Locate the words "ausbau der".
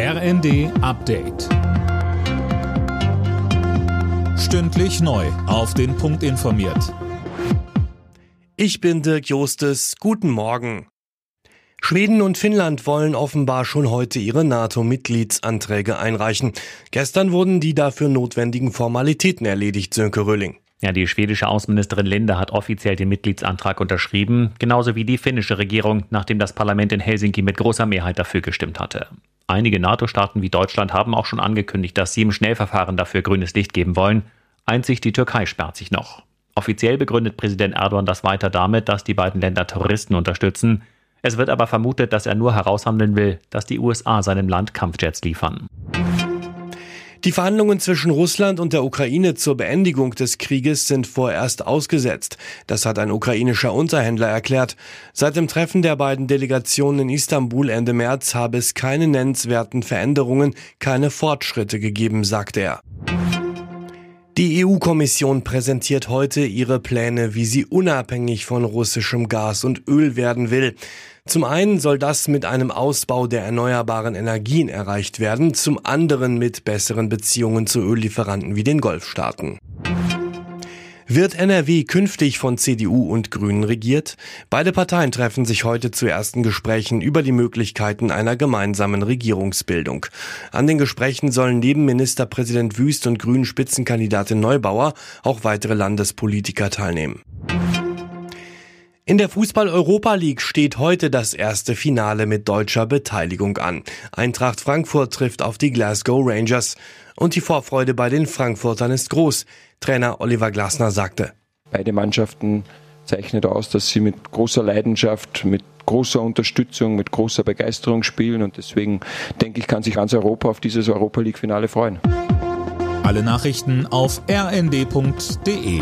72.70-73.42